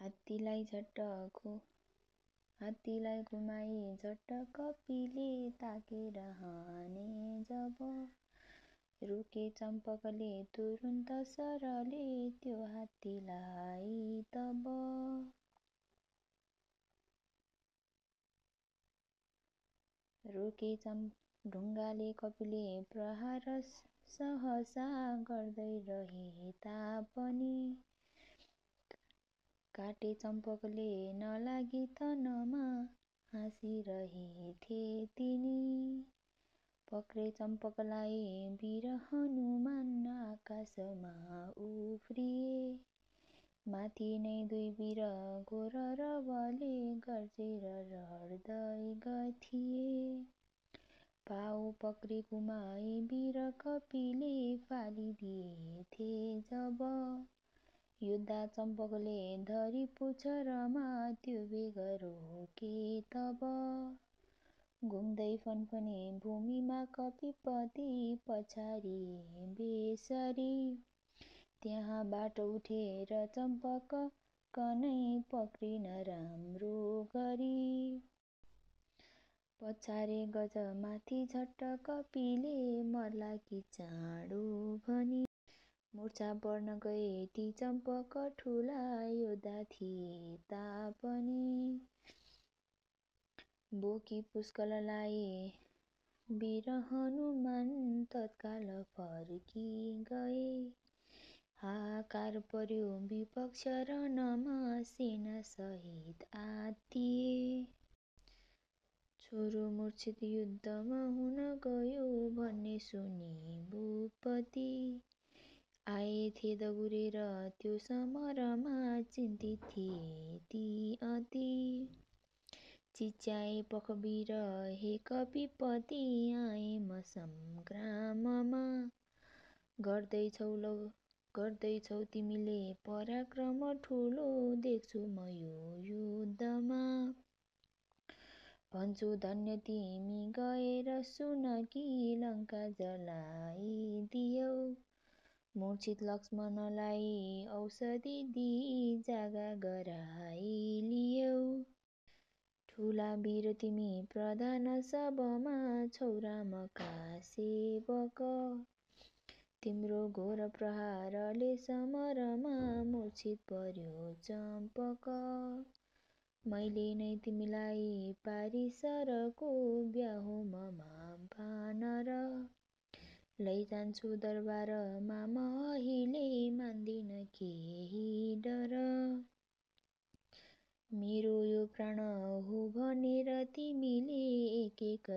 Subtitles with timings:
[0.00, 1.00] हात्तीलाई झट्ट
[2.60, 5.30] हात्तीलाई घुमाई झट्ट कपीले
[5.60, 7.06] ताकेर हाने
[7.50, 7.82] जब
[9.02, 12.06] रुके चम्पकले तुरुन्त सरले
[12.42, 14.68] त्यो हात्तीलाई तब।
[20.24, 21.08] रोके चम्
[21.44, 23.44] ढुङ्गाले कपिले प्रहार
[24.18, 24.86] सहसा
[25.30, 27.54] गर्दै रहे तापनि
[29.76, 32.66] काटे चम्पकले नलागी तनमा
[33.32, 34.82] हाँसिरहेथे
[35.16, 35.58] तिनी।
[36.92, 38.20] पक्रे चम्पकलाई
[38.62, 41.14] वीर हनुमान आकाशमा
[41.66, 42.78] उफ्रिए।
[43.66, 45.00] माथि नै दुई वीर
[45.50, 46.72] घोर र बले
[47.06, 49.86] गर्जेर लड्दै थिए
[51.26, 54.34] पाउ पक्री गुमाई वीर कपिले
[54.68, 56.12] फालिदिएथे
[56.50, 56.84] जब
[58.02, 60.86] युद्ध चम्पकले धरी पुच्छरमा
[61.24, 62.72] त्यो बेग रोके
[63.14, 63.44] तब?
[64.82, 67.88] घुम्दै फनफने भूमिमा कपिपति
[68.28, 68.98] पछाडि
[69.58, 70.52] बेसरी।
[71.62, 73.94] त्यहाँबाट उठेर चम्पक
[74.54, 74.96] कनै
[75.30, 76.76] पक्रिन राम्रो
[77.16, 78.00] गरी।
[79.60, 84.42] पछारे गज माथि झट्ट कपिले मर्ला कि चाँडो
[84.88, 85.25] भनी
[85.96, 91.80] मुर्छा पर्न गए ती चम्पक ठुला योद्धा थिए तापनि
[93.74, 95.52] बोकी पुष्कललाई
[96.30, 97.70] वीर हनुमान
[98.04, 99.68] तत्काल फर्की
[100.02, 100.72] गए।
[101.56, 103.64] हाहाकार पर्यो विपक्ष
[104.88, 107.64] सेना सहित आत्तिए।
[109.20, 111.36] छोरो मूर्छित युद्धमा हुन
[111.66, 114.70] गयो भन्ने सुनि भूपति
[115.86, 117.16] आएथे दगुरेर
[117.60, 118.76] त्यो समरमा
[119.14, 120.62] चिन्तित थिए ती
[121.02, 121.50] अति।
[122.94, 124.32] चिच्याए पखवीर
[124.80, 126.00] हे कपिपति
[126.38, 128.62] आए म सङ्ग्राममा
[129.78, 130.74] गर्दैछौ लौ
[131.34, 132.58] गर्दैछौ तिमीले
[132.88, 134.26] पराक्रम ठुलो
[134.66, 135.54] देख्छु म यो
[135.90, 136.82] युद्धमा।
[138.74, 141.84] भन्छु धन्य तिमी गएर सुन कि
[142.22, 144.50] लङ्का जलाइदियौ।
[145.58, 151.36] मूर्छित लक्ष्मणलाई औषधि दिई जागा गराइलियौ
[152.68, 155.54] ठुला वीर तिमी प्रधान सबमा
[155.94, 156.90] छौ रामका
[157.28, 158.22] सेवक।
[159.62, 162.56] तिम्रो घोर प्रहारले समरमा
[162.90, 165.08] मूर्छित पर्यो चम्पक।
[166.44, 167.88] मैले नै तिमीलाई
[168.24, 169.50] पारी सरको
[169.96, 170.82] ब्याहुममा
[171.34, 172.12] बानर
[173.38, 175.40] लैजान्छु दरबारमा म
[175.72, 178.04] अहिले मान्दिन केही
[178.44, 178.74] डर।
[180.90, 181.98] मेरो यो प्राण
[182.48, 184.20] हो भनेर तिमीले
[184.60, 185.10] एक एक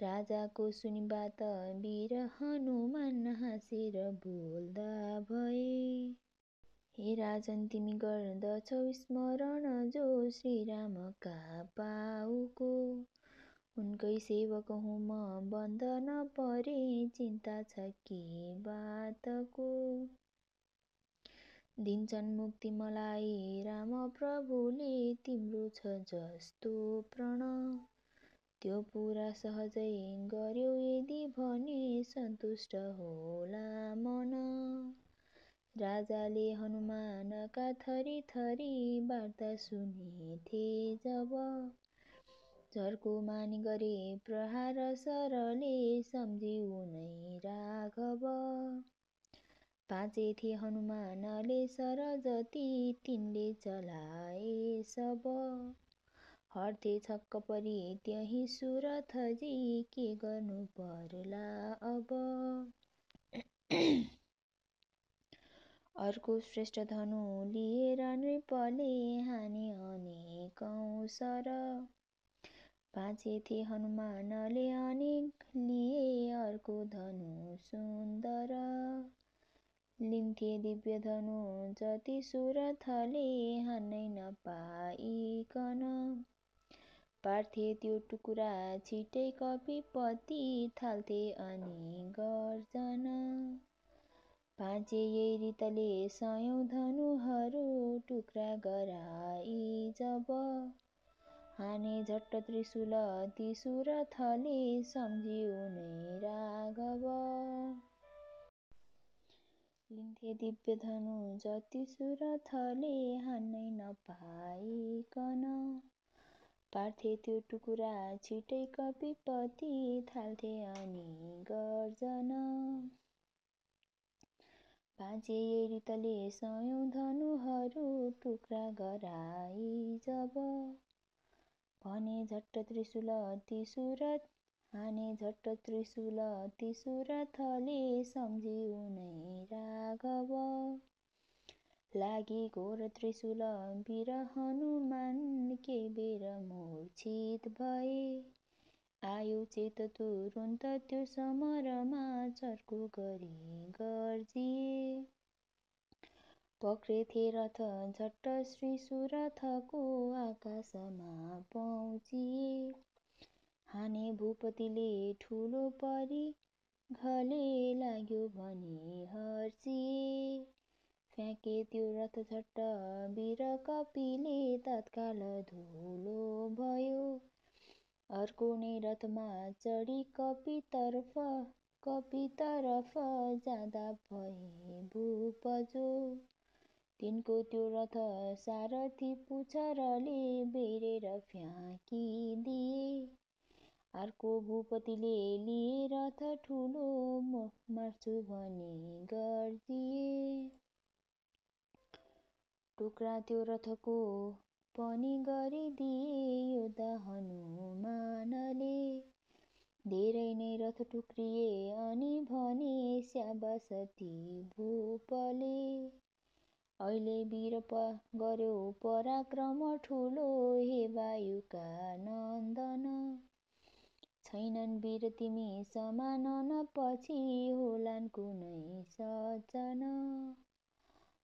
[0.00, 1.42] राजाको सुनि बात
[1.82, 5.66] वीर हनुमान हाँसेर बोल्दा भए।
[6.98, 11.38] हे राजन तिमी गर्दछौ स्मरण जो श्रीरामका
[11.80, 12.72] पाउको
[13.76, 15.16] उनकै सेवक हुँ म।
[15.50, 19.66] बन्द नपरे चिन्ता छ के बातको?
[21.80, 26.72] दिन्छन् मुक्ति मलाई। राम प्रभुले तिम्रो छ जस्तो
[27.16, 27.42] प्रण।
[28.62, 29.88] त्यो पुरा सहजै
[30.26, 34.32] गर्यौ यदि भने सन्तुष्ट होला मन।
[35.76, 40.66] राजाले हनुमानका थरी थरी वार्ता सुनेथे
[40.96, 41.34] जब
[42.76, 43.94] झर्को मानी गरे
[44.26, 48.26] प्रहार सरले सम्झी उनै राघव।
[49.90, 52.66] बाँचेथे हनुमानले सर जति
[53.06, 55.28] तिनले चलाए सब।
[56.54, 61.48] हर्थे छक्क परी त्यही सुरथजी के गर्नु पर्ला
[61.92, 62.12] अब।
[65.96, 68.92] अर्को श्रेष्ठ धनु लिएर नृपले
[69.28, 71.48] हाने अनेकौँ सर।
[72.96, 78.54] बाँचेथे हनुमानले अनेक लिए अर्को धनु सुन्दर।
[79.98, 81.38] लिन्थे दिव्य धनु
[81.80, 83.26] जति सुरथले
[83.60, 85.82] हान्नै नपाइकन।
[87.24, 88.50] पार्थे त्यो टुकुरा
[88.86, 90.40] छिटै कपिपति
[90.82, 93.06] थाल्थे अनि गर्जन।
[94.58, 97.64] बाँचे यही रितले सयौँ धनुहरू
[98.08, 100.32] टुक्रा गराई जब
[101.58, 102.92] हाने झट्ट त्रिशूल
[103.38, 107.06] ती सुरथले सम्झी उनै राघव।
[109.90, 112.92] लिन्थे दिव्य धनु जति सुरथले
[113.24, 115.44] हान्नै नपाइकन।
[116.72, 117.92] पार्थे त्यो टुकुरा
[118.24, 119.72] छिटै कपिपति
[120.08, 122.30] थाल्थे अनि गर्जन।
[124.98, 127.86] बाँचे रितले सयौँ धनुहरू
[128.22, 130.34] टुक्रा गराई जब
[131.84, 133.08] भने झट्ट त्रिशूल
[133.48, 134.28] तिसुरत
[134.72, 136.18] हाने झट्ट त्रिशूल
[136.60, 140.32] तिसुरथले सम्झिउ नै राघव।
[141.92, 143.42] लागि घोर त्रिशूल
[143.88, 148.00] वीर हनुमान के बेर मूर्छित भए।
[149.02, 152.04] आयो चेत तुरुन्त त्यो समरमा
[152.40, 153.34] चर्को गरी
[153.80, 155.04] गर्जिए।
[156.62, 157.58] पक्रेथे रथ
[157.98, 159.80] झट्ट श्री सुरथको
[160.20, 162.72] आकाशमा पहुँचिए
[163.68, 164.88] हाने भूपतिले
[165.20, 166.24] ठुलो परी
[166.90, 170.44] घले लाग्यो भने हर्चिए
[171.14, 172.60] फ्याँके त्यो रथ झट्ट
[173.16, 175.20] वीर कपिले तत्काल
[175.50, 177.02] धुलो भयो।
[178.10, 179.28] अर्को नै रथमा
[179.66, 181.12] चढी कपितर्फ
[181.82, 182.92] कपितर्फ
[183.46, 185.86] जाँदा भए भूपजो।
[187.00, 187.96] तिनको त्यो रथ
[188.40, 190.18] सारथी पुच्छरले
[190.52, 192.84] बेरेर फ्याँकिदिए।
[193.94, 196.86] अर्को भूपतिले लिए रथ ठुलो
[197.70, 198.72] मार्छु भने
[199.12, 200.48] गर्जिए
[202.78, 203.98] टुक्रा त्यो रथको
[204.74, 208.74] पनि गरिदिए योद्धा हनुमानले।
[209.84, 214.10] धेरै नै रथ टुक्रिए अनि भने स्याबासती
[214.56, 215.54] भूपले।
[216.80, 217.54] अहिले वीर
[218.16, 220.24] गर्यो पराक्रम ठुलो
[220.60, 221.62] हे वायुका
[221.96, 222.84] नन्दन।
[224.24, 227.16] छैनन् वीर तिमी समान पछि
[227.58, 229.86] होलान् कुनै सजन।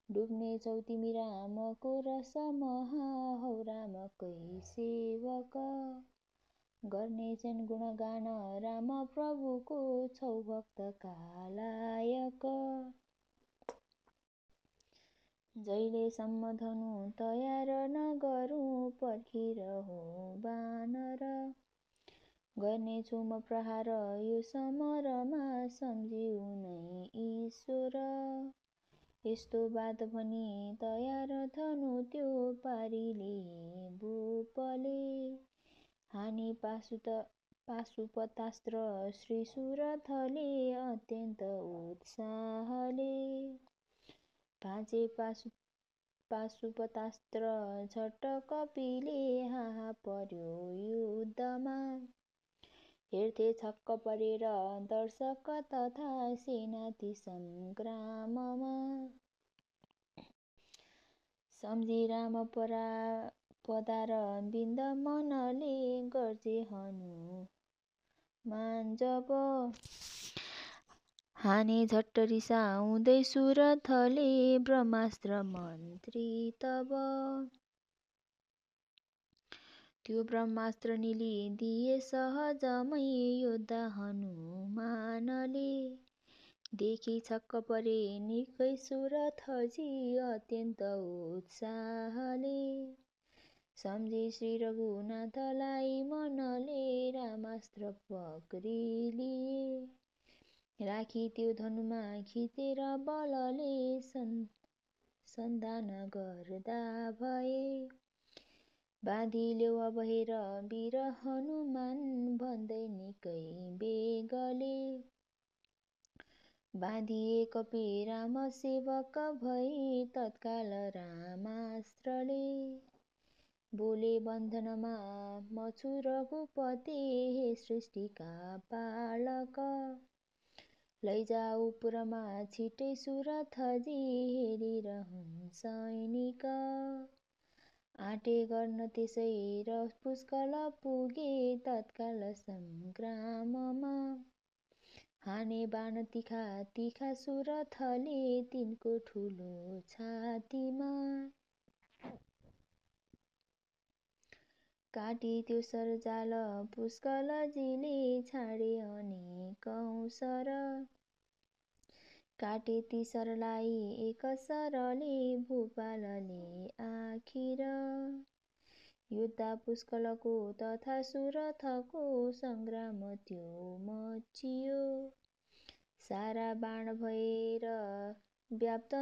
[0.09, 4.33] डुब्नेछौ तिमी रामको रस महा हौ रामकै
[4.65, 5.57] सेवक।
[6.83, 8.27] गर्नेछन् गुणगान
[8.63, 9.79] राम प्रभुको
[10.15, 12.47] छौ भक्त कालायक
[15.57, 19.99] जहिलेसम्म धनु तयार नगरौँ पर्खिरहो
[20.39, 21.25] बानर।
[22.57, 23.89] गर्नेछु म प्रहार
[24.23, 27.97] यो समरमा सम्झिउ नै ईश्वर।
[29.27, 33.35] यस्तो बात भनी तयार धनु त्यो पारिले
[33.99, 34.99] भूपले।
[36.13, 37.09] हानि पाशुत
[37.69, 38.79] पाशुपतास्त्र
[39.15, 43.13] श्री सुरथले अत्यन्त उत्साहले
[44.65, 45.51] भाँचे पाशु
[46.31, 47.49] पाशुपतास्त्र
[48.53, 51.77] कपिले हाहा पर्यो युद्धमा।
[53.13, 54.45] हेर्थे छक्क परेर
[54.91, 58.73] दर्शक तथा सेनाती सङ्ग्राममा।
[61.63, 62.87] सम्झी राम परा
[63.69, 64.11] पदार
[64.53, 65.75] बिन्द मनले
[66.09, 67.47] गर्जे हनु।
[68.45, 69.29] मान जब
[71.45, 76.89] हाने झट्ट रिसाउँदै सुरथले ब्रह्मास्त्र मन्त्री तब।
[80.05, 85.99] त्यो ब्रह्मास्त्र निलिदिए सहजमै योद्धा हनुमानले।
[86.75, 92.95] देखि छक्क परे निकै सुरथजी अत्यन्त उत्साहले।
[93.77, 99.89] सम्झे श्री रघुनाथलाई मनले रामास्त्र पक्रिलिए।
[100.83, 103.73] राखी त्यो धनुमा खिचेर बलले
[105.29, 106.81] सन्धान गर्दा
[107.21, 107.61] भए।
[109.03, 110.33] बाँधी ल्याउ भएर
[110.73, 112.03] वीर हनुमान
[112.43, 113.39] भन्दै निकै
[113.81, 114.75] बेगले।
[116.75, 122.45] बाँधिए कपि राम सेवक भई तत्काल रामास्त्रले।
[123.73, 124.95] बोले बन्धनमा
[126.07, 127.01] रघुपति
[127.37, 128.33] हे सृष्टिका
[128.73, 129.59] पालक।
[131.03, 132.19] लैजाऊ पुरमा
[132.53, 133.95] छिटै सुरथजी
[134.35, 136.45] हेरिरहन् सैनिक।
[137.99, 139.27] आँटे गर्न त्यसै
[139.69, 141.33] र पुष्कल पुगे
[141.67, 143.95] तत्काल सङ्ग्राममा
[145.27, 146.45] हाने बाण तिखा
[146.77, 148.17] तिखा सुरथले
[148.53, 149.53] तिनको ठुलो
[149.89, 150.93] छातीमा।
[154.95, 156.33] काटी त्यो सरजाल
[156.75, 157.95] पुष्कलजीले
[158.31, 160.51] छाडे अनि कौसर
[162.41, 163.75] काटे ती सरलाई
[164.09, 165.15] एक सरले
[165.49, 166.43] भूपालले
[166.87, 167.63] आखिर।
[169.11, 172.05] युद्ध पुष्कलको तथा सुरथको
[172.39, 173.49] सङ्ग्राम त्यो
[173.89, 174.81] मचियो।
[176.05, 177.67] सारा बाण भएर
[178.51, 178.95] व्याप्त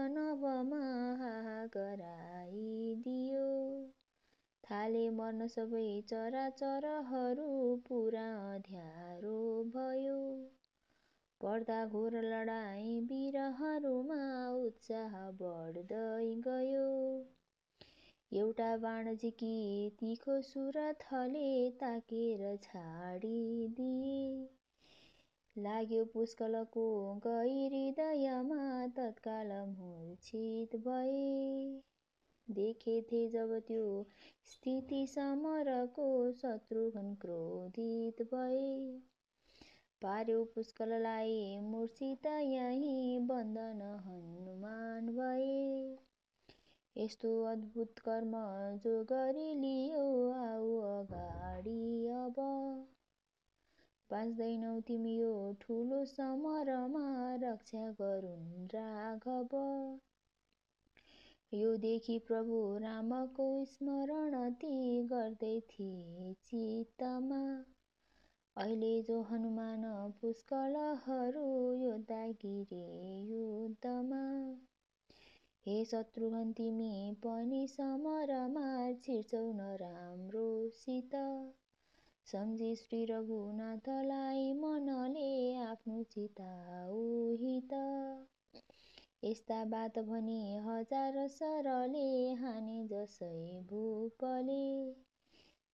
[1.23, 3.47] हाहा गराइदियो
[4.71, 7.47] थाले मर्न सबै चराचरहरू
[7.87, 9.39] पुरा अँध्यारो
[9.75, 10.19] भयो।
[11.41, 14.21] पर्दा घोर लडाई बिरहरूमा
[14.61, 16.85] उत्साह बढ्दै गयो।
[18.33, 19.55] एउटा बाण झिकी
[20.01, 21.47] तिखो सुरथले
[21.81, 24.23] ताकेर छाडिदिए।
[25.57, 26.87] लाग्यो पुष्कलको
[27.27, 28.63] गहिहृदयमा
[28.97, 31.25] तत्काल मूर्छित भए।
[32.51, 33.87] देखेथे जब त्यो
[34.45, 38.69] स्थिति समरको शत्रुघ्न क्रोधित भए।
[40.03, 45.97] पार्यो पुष्कललाई मूर्छित यही बन्दन हनुमान भए।
[46.97, 48.33] यस्तो अद्भुत कर्म
[48.85, 50.05] जो गरिलियो
[50.41, 51.81] आऊ अगाडि
[52.17, 52.41] अब।
[54.11, 55.31] बाँच्दैनौ तिमी यो
[55.61, 57.05] ठुलो समरमा
[57.43, 59.59] रक्षा गरून् राघव।
[61.55, 67.65] यो देखि प्रभु रामको स्मरण ती गर्दै थिए चित्तमा।
[68.57, 69.83] अहिले जो हनुमान
[70.21, 74.23] पुष्कलहरू योद्धा गिरे युद्धमा।
[75.67, 81.11] हे शत्रुघ्न तिमी पनि समरमा छिर्छौ नराम्रोसित
[82.27, 87.01] सम्झी श्री रघुनाथलाई मनले आफ्नो चिताउ
[87.35, 87.75] हित
[89.23, 93.33] यस्ता बात भनी हजार सरले हाने जसै
[93.71, 94.63] भूपले।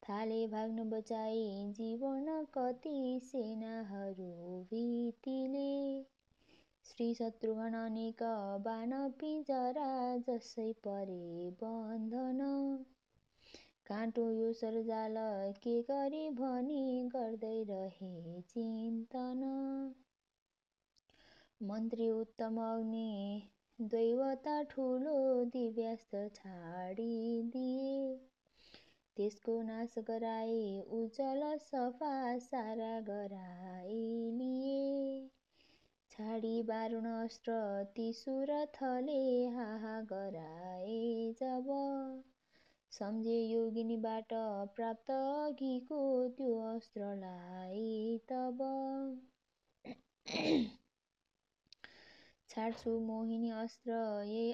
[0.03, 1.45] थाले भाग्न बचाई
[1.76, 2.26] जीवन
[2.57, 4.31] कति सेनाहरू
[4.71, 5.69] भीतिले।
[6.87, 8.23] श्री शत्रुघ्न अनेक
[8.65, 9.88] बाण पिजरा
[10.29, 12.43] जसै परे बन्धन।
[13.87, 15.15] काँटो यो सरजाल
[15.62, 19.43] के गरी भनी गर्दै रहे चिन्तन।
[21.61, 23.43] मन्त्री उत्तम अग्नि
[23.81, 27.95] दैवता ठुलो दिव्यास्त्र छाडिदिए।
[29.17, 34.77] त्यसको नाश गराए उज्जल सफा सारा गराइलिए।
[36.11, 37.57] छाडी बारुण अस्त्र
[37.97, 41.73] तिसुर थले हाहा गराए जब।
[42.93, 44.35] सम्झे योगिनीबाट
[44.77, 48.63] प्राप्त अघिको त्यो अस्त्रलाई तब।
[52.57, 53.97] छाड्छु मोहिनी अस्त्र
[54.27, 54.45] ए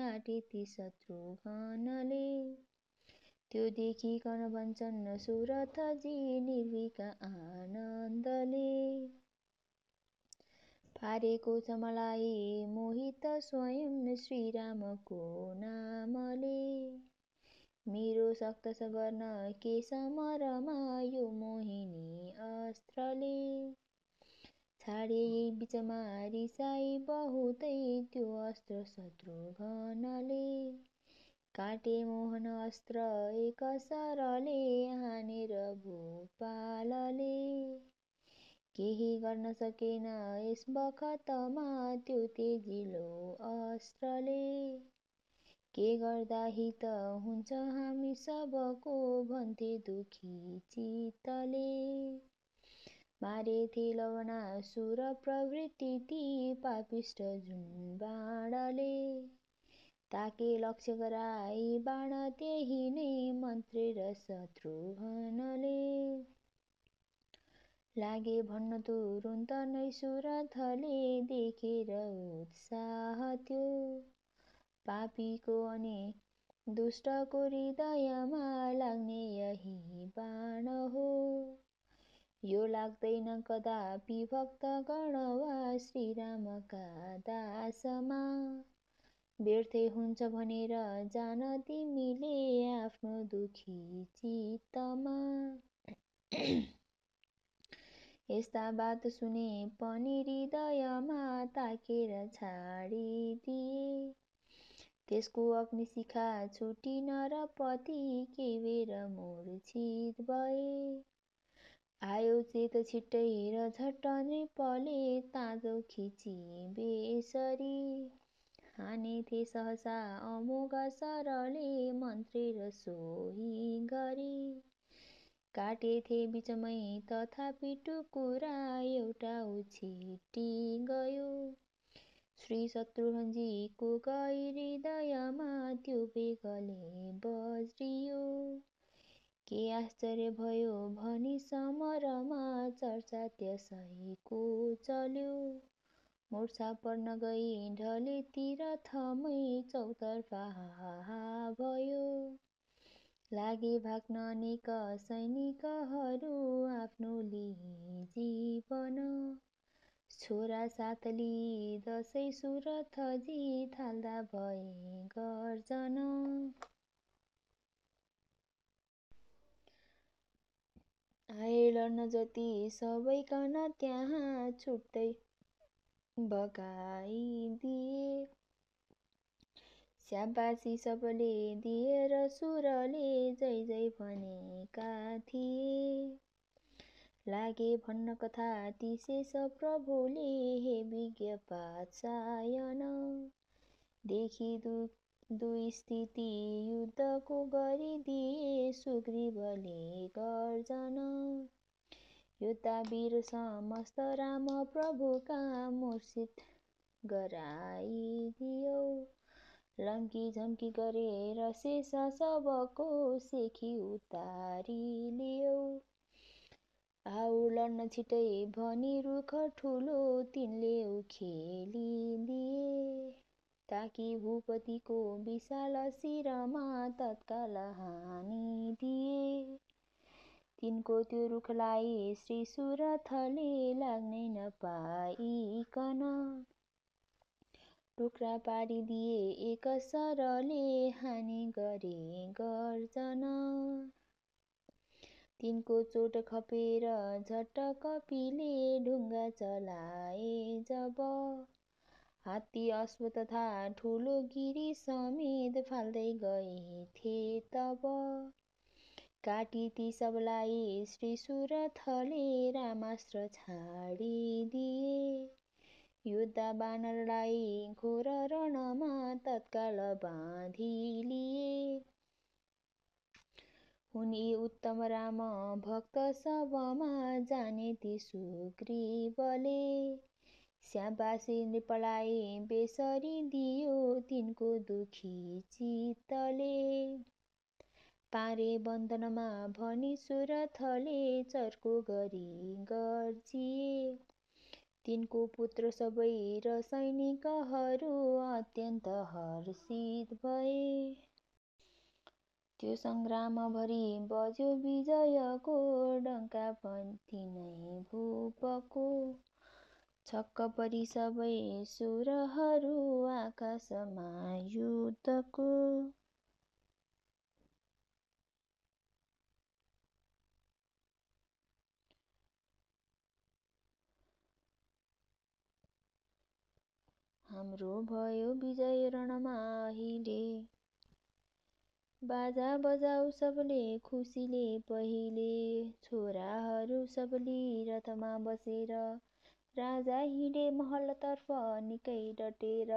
[0.00, 2.26] आँटे ती शत्रुघ्नले
[3.52, 8.68] त्यो देखिकन भन्छन् सुरथजी निर्विका आनन्दले।
[10.96, 12.30] पारेको छ मलाई
[12.70, 15.20] मोहित स्वयं श्रीरामको
[15.60, 16.56] नामले।
[17.86, 19.20] मेरो सक्तस गर्न
[19.62, 23.36] के समरमा यो मोहिनी अस्त्रले।
[24.90, 27.74] यही बिचमा रिसाई बहुतै
[28.12, 30.44] त्यो अस्त्र शत्रुघ्नले
[31.54, 33.04] काटे मोहन अस्त्र
[33.34, 35.52] एक सरले हानेर
[35.84, 37.34] भूपालले।
[38.76, 40.06] केही गर्न सकेन
[40.46, 43.06] यस बखतमा त्यो तेजिलो
[43.50, 44.42] अस्त्रले।
[45.74, 46.84] के गर्दा हित
[47.24, 51.68] हुन्छ हामी सबको भन्थे दुखी चित्तले।
[53.22, 58.92] मारेथे लवना सुर प्रवृत्ति ती पापिष्ट जुन बाणले
[60.12, 65.76] ताके लक्ष्य गराई बाण त्यही नै मन्त्रेर शत्रुघ्नले।
[67.96, 71.90] लागे भन्न तुरुन्त नै सुरथले देखेर
[72.40, 73.64] उत्साह त्यो।
[74.86, 76.14] पापीको अनि
[76.66, 81.08] दुष्टको हृदयमा लाग्ने यही बाण हो।
[82.44, 88.20] यो लाग्दैन कदापि भक्त गण वा श्रीरामका दासमा?
[89.40, 90.72] व्यर्थै हुन्छ भनेर
[91.12, 92.32] जान तिमीले
[92.68, 95.16] आफ्नो दुखी चित्तमा।
[98.30, 104.14] यस्ता बात सुने पनि हृदयमा ताकेर छाडिदिए।
[105.08, 111.02] त्यसको अग्निशिखा छुटी नरपति केही बेर मूर्छित भए।
[112.02, 113.22] आयो चेत छिट्टै
[113.54, 114.92] र झट्ट नृपले
[115.32, 116.32] ताजो खिची
[116.76, 117.74] बेसरी।
[118.76, 119.96] हानेथे सहसा
[120.28, 121.66] अमोघ सरले
[121.98, 123.50] मन्त्रेर सोही
[123.92, 124.32] गरी।
[125.54, 126.78] काटेथे बिचमै
[127.12, 130.48] तथापि टुकुरा एउटा उछिटी
[130.90, 131.28] गयो।
[132.40, 135.50] श्री शत्रुघ्नजीको गई हृदयमा
[135.84, 136.80] त्यो बेगले
[137.26, 138.20] बज्रियो।
[139.50, 142.42] के आश्चर्य भयो भनी समरमा
[142.80, 144.42] चर्चा त्यसैको
[144.84, 145.32] चल्यो।
[146.30, 149.38] मुर्छा पर्न गई ढलेतिर थमै
[149.72, 150.44] चौतर्फा
[151.60, 152.04] भयो।
[153.30, 154.70] लागे भाग्न अनेक
[155.02, 156.32] सैनिकहरू
[156.76, 158.98] आफ्नो लिई जीवन
[160.10, 161.30] छोरा साथली
[161.88, 165.96] दसैँ सुरथ जित हाल्दा भए गर्जन।
[171.30, 175.12] आए लड्न जति सबैकन त्यहाँ छुट्टै
[176.16, 178.26] भगाइदिए
[180.08, 186.18] स्याबासी सबले दिएर सुरले जय जय भनेका थिए।
[187.26, 192.80] लागे भन्न कथा तिशेष प्रभुले हे विज्ञ पाचायन।
[194.04, 194.56] देखि
[195.30, 196.22] दुई स्थिति
[196.68, 200.96] युद्धको गरिदिए सुग्रीवले गर्जन।
[202.40, 205.38] वीर समस्त राम प्रभुका
[205.70, 206.42] मूर्छित
[207.02, 208.80] गराइदियो।
[209.78, 212.88] लम्की झम्की गरेर शेष सबको
[213.20, 215.54] सेखी उतारिलियो।
[217.06, 218.24] आउ लड्न छिटै
[218.58, 220.00] भनी रुख ठुलो
[220.34, 222.68] तिनले उखेलिदिए।
[223.70, 227.54] ताकि भूपतिको विशाल शिरमा तत्काल
[228.74, 229.58] दिए।
[230.58, 236.02] तिनको त्यो रुखलाई श्री सुरथले लाग्नै नपाइकन
[237.98, 239.16] टुक्रा पारिदिए
[239.52, 240.62] एक सरले
[240.98, 243.24] हानि गरे गर्जन।
[245.40, 246.84] तिनको चोट खपेर
[247.20, 248.52] झट्ट कपिले
[248.84, 250.34] ढुङ्गा चलाए
[250.68, 251.02] जब
[252.26, 257.80] हात्ती अश्व तथा ठुलो गिरी समेत फाल्दै गएथे तब।
[259.24, 265.30] काटी ती सबलाई श्री सुरथले रामास्त्र छाडिदिए।
[266.06, 271.84] योद्धा बानरलाई घोर रणमा तत्काल बाँधिलिए।
[273.94, 275.18] उनी उत्तम राम
[275.60, 280.09] भक्त सबमा जाने ती सुग्रीवले
[280.64, 286.96] श्यामबासी नृपलाई बेसरी दियो तिनको दुखी चित्तले।
[288.12, 293.98] पारे बन्धनमा भनी सुरथले चर्को गरी गर्जिए।
[294.86, 297.92] तिनको पुत्र सबै र सैनिकहरू
[298.26, 300.94] अत्यन्त हर्षित भए।
[302.60, 305.58] त्यो सङ्ग्रामभरि बज्यो विजयको
[305.98, 308.86] डङ्का पनि नै भूपको।
[310.10, 311.32] छक्क परी सबै
[311.68, 312.74] सुरहरू
[313.12, 314.08] आकाशमा
[314.50, 315.50] युद्धको।
[327.28, 329.34] हाम्रो भयो विजय रणमा
[329.66, 330.20] अहिले।
[332.02, 335.28] बाजा बजाऊ सबले खुसीले पहिले
[335.82, 338.74] छोराहरू सबले रथमा बसेर
[339.56, 341.26] राजा हिँडे महलतर्फ
[341.64, 342.70] निकै डटेर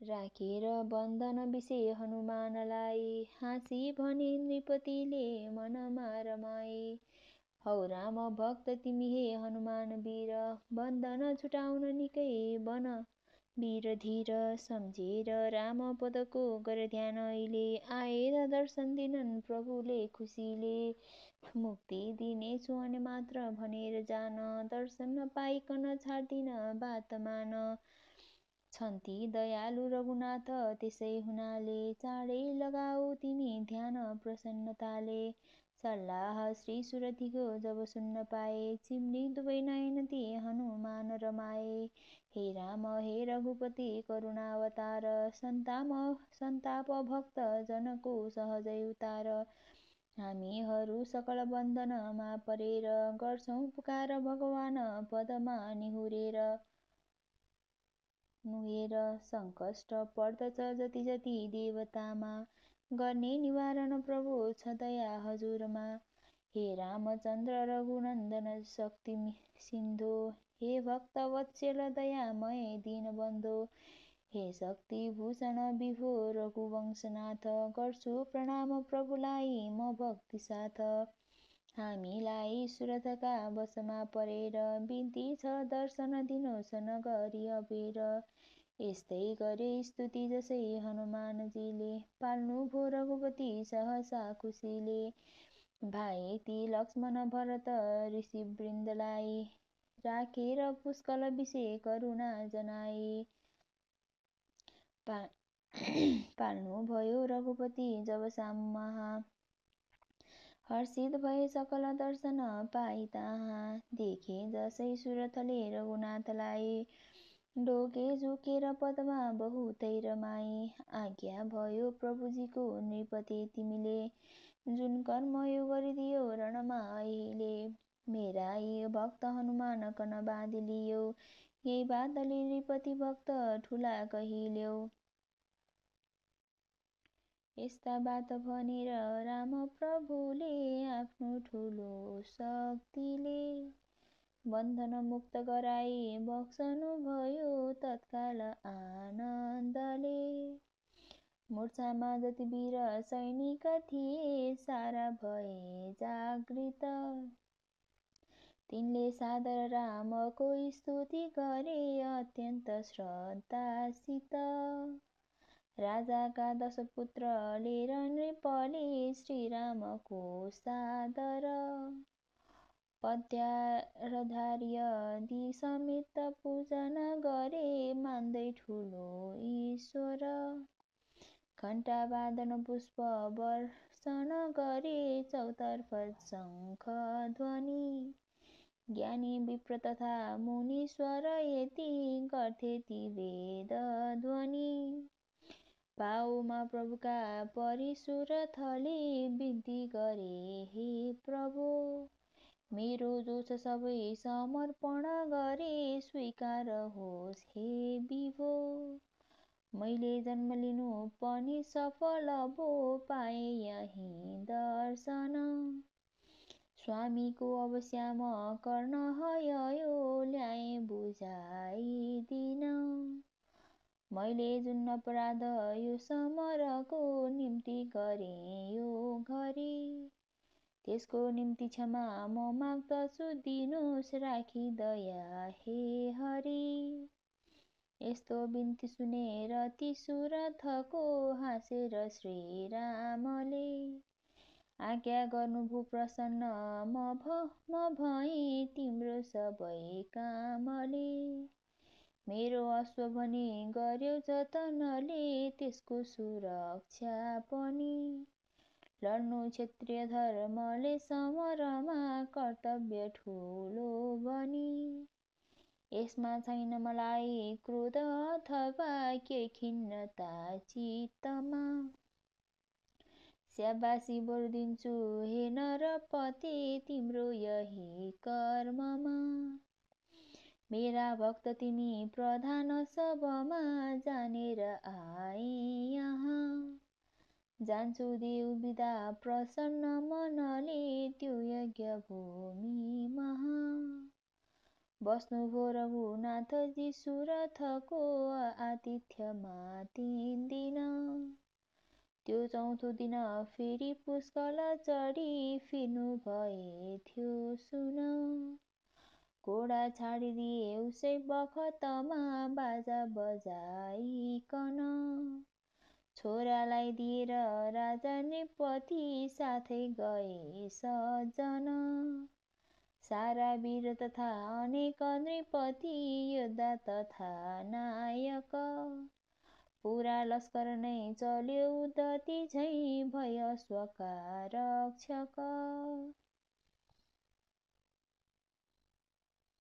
[0.00, 3.06] राखेर बन्धन विषय हनुमानलाई।
[3.40, 6.80] हाँसी भने नृपतिले मनमा रमाए
[7.64, 10.32] हौ राम भक्त तिमी हे हनुमान वीर
[10.80, 12.30] बन्धन छुटाउन निकै
[12.66, 12.88] बन।
[13.56, 17.66] वीर धीर सम्झेर राम पदको गर ध्यान अहिले
[17.98, 20.76] आएर दर्शन दिनन् प्रभुले खुसीले।
[21.56, 24.36] मुक्ति दिनेछु अनि मात्र भनेर जान
[24.70, 26.48] दर्शन नपाइकन छाड्दिन
[26.80, 27.52] बात मान
[28.72, 30.48] छन्ती दयालु रघुनाथ
[30.80, 35.20] त्यसै हुनाले चाँडै लगाऊ तिमी ध्यान प्रसन्नताले।
[35.84, 41.76] सल्लाह श्री सुरथिको जब सुन्न पाए चिम्नी दुवै नयन ती हनुमान रमाए।
[42.36, 45.92] हे राम हे रघुपति करुणावतार सन्ताप
[46.38, 49.30] सन्ताप भक्त जनको सहजै उतार।
[50.18, 52.88] हामीहरू सकल बन्धनमा परेर
[53.20, 54.78] गर्छौँ पुकार भगवान
[55.12, 56.40] पदमा निहुरेर।
[58.44, 58.92] नुहेर
[59.24, 62.32] सङ्कष्ट पर्दछ जति जति देवतामा।
[62.90, 65.86] गर्ने निवारण प्रभु छ दया हजुरमा।
[66.54, 69.16] हे रामचन्द्र रघुनन्दन शक्ति
[69.60, 70.12] सिन्धु
[70.60, 73.56] हे भक्त वत्सल दयामय दीनबन्धु
[74.34, 77.44] हे शक्ति भूषण विभो रघुवंशनाथ
[77.76, 80.80] गर्छु प्रणाम प्रभुलाई म भक्ति साथ।
[81.76, 84.56] हामीलाई सुरथका बसमा परेर
[84.88, 87.98] बिन्ती छ दर्शन दिनुहोस् नगरी अबेर।
[88.78, 94.98] यस्तै गरे स्तुति जसै हनुमानजीले पाल्नुभयो रघुपति सहसा खुसीले।
[95.82, 97.70] भाइ ती लक्ष्मण भरत
[98.16, 99.40] ऋषिवृन्दलाई
[100.06, 103.08] राखेर पुष्कल विषय करुणा जनाए।
[105.06, 105.16] पा
[106.38, 108.22] पाल्नुभयो रघुपति जब
[108.74, 109.08] महा
[110.70, 112.38] हर्षित भए सकल दर्शन
[112.74, 113.66] पाइ ताहाँ।
[114.00, 116.70] देखे जसै सुरथले रघुनाथलाई
[117.66, 120.70] ढोके झुकेर पदमा बहुतै रमाई।
[121.02, 123.98] आज्ञा भयो प्रभुजीको नृपति तिमीले
[124.78, 127.52] जुन कर्म यो गरिदियो रणमा अहिले
[128.06, 131.02] मेरा यी भक्त हनुमान कन बाँधिलियो।
[131.64, 133.30] यही बादली नृपति भक्त
[133.64, 134.74] ठुला कहिल्यौ
[137.56, 138.88] यस्ता बात भनेर
[139.26, 140.52] राम प्रभुले
[140.94, 143.40] आफ्नो ठुलो शक्तिले
[144.44, 147.52] बन्धन मुक्त गराई बक्सनु भयो
[147.84, 148.40] तत्काल
[148.72, 150.18] आनन्दले।
[151.50, 152.76] मोर्चामा जति वीर
[153.12, 156.84] सैनिक थिए सारा भए जागृत।
[158.74, 164.34] तिनले सादर रामको स्तुति गरे अत्यन्त श्रद्धासित।
[165.80, 171.46] राजाका दश लिएर नृपले श्रीरामको सादर।
[173.02, 174.80] पद्यारधार्य
[175.22, 176.94] दि समेत पूजन
[177.26, 180.26] गरे मान्दै ठुलो ईश्वर।
[181.62, 183.00] घण्टा वादन पुष्प
[183.38, 185.94] वर्षण गरे चौतर्फ
[186.26, 186.84] शङ्ख
[187.36, 188.14] ध्वनि।
[188.88, 191.88] ज्ञानी विप्र तथा मुनीश्वर यति
[192.32, 193.72] गर्थे ती वेद
[194.22, 195.08] ध्वनि।
[195.98, 201.66] पाउमा प्रभुका परिसुर थले बिन्ती गरे हे प्रभु
[202.70, 208.52] मेरो जो छ सबै समर्पण गरे स्वीकार होस् हे विभो।
[209.72, 212.68] मैले जन्म लिनु पनि सफल भो
[213.08, 214.12] पाए यही
[214.44, 215.34] दर्शन।
[216.84, 218.18] स्वामीको अवश्याम
[218.64, 222.64] कर्ण हयो ल्याए बुझाइदिन।
[224.10, 225.42] मैले जुन अपराध
[225.78, 230.10] यो समरको निम्ति गरेँ यो घरी
[230.84, 237.08] त्यसको निम्ति क्षमा म माग्दछु दिनुहोस् राखी दया हे हरि।
[238.00, 243.68] यस्तो बिन्ती सुनेर ती सुरथको हाँसेर श्रीरामले
[244.80, 246.46] आज्ञा गर्नुभयो प्रसन्न।
[246.86, 247.36] म भ
[247.70, 251.06] म भएँ तिम्रो सबै कामले।
[252.28, 257.16] मेरो अश्व भने गर्यो जतनले त्यसको सुरक्षा
[257.50, 258.26] पनि।
[259.04, 264.68] लड्नु क्षत्रिय धर्मले समरमा कर्तव्य ठुलो बनी।
[265.92, 271.64] यसमा छैन मलाई क्रोध अथवा के खिन्नता चित्तमा।
[273.56, 274.92] स्याबासी बरु दिन्छु
[275.24, 279.12] हे नरपति तिम्रो यही कर्ममा।
[280.72, 283.60] मेरा भक्त तिमी प्रधान सबमा
[283.96, 285.44] जानेर आए
[285.92, 286.80] यहाँ।
[287.62, 293.60] जान्छु देव विदा प्रसन्न मनले त्यो यज्ञ भूमि महा
[295.02, 298.02] बस्नुभयो रघुनाथजी सुरथको
[298.64, 300.76] आतिथ्यमा तिन दिन।
[302.26, 303.14] त्यो चौथो दिन
[303.54, 307.98] फेरि पुष्कल चढी फिर्नु भए थियो सुन।
[309.44, 312.20] घोडा छाडिदिए उसै बखतमा
[312.58, 314.78] बाजा बजाइकन।
[316.16, 317.32] छोरालाई दिएर
[317.74, 321.68] राजा नृपति साथै गए सजन।
[323.04, 324.30] सारा वीर तथा
[324.62, 325.94] अनेक नृपति
[326.36, 327.30] योद्धा तथा
[327.68, 328.56] नायक।
[329.84, 332.68] पुरा लस्कर नै चल्यो उदति झै
[333.12, 334.12] भय स्वका
[334.54, 335.40] रक्षक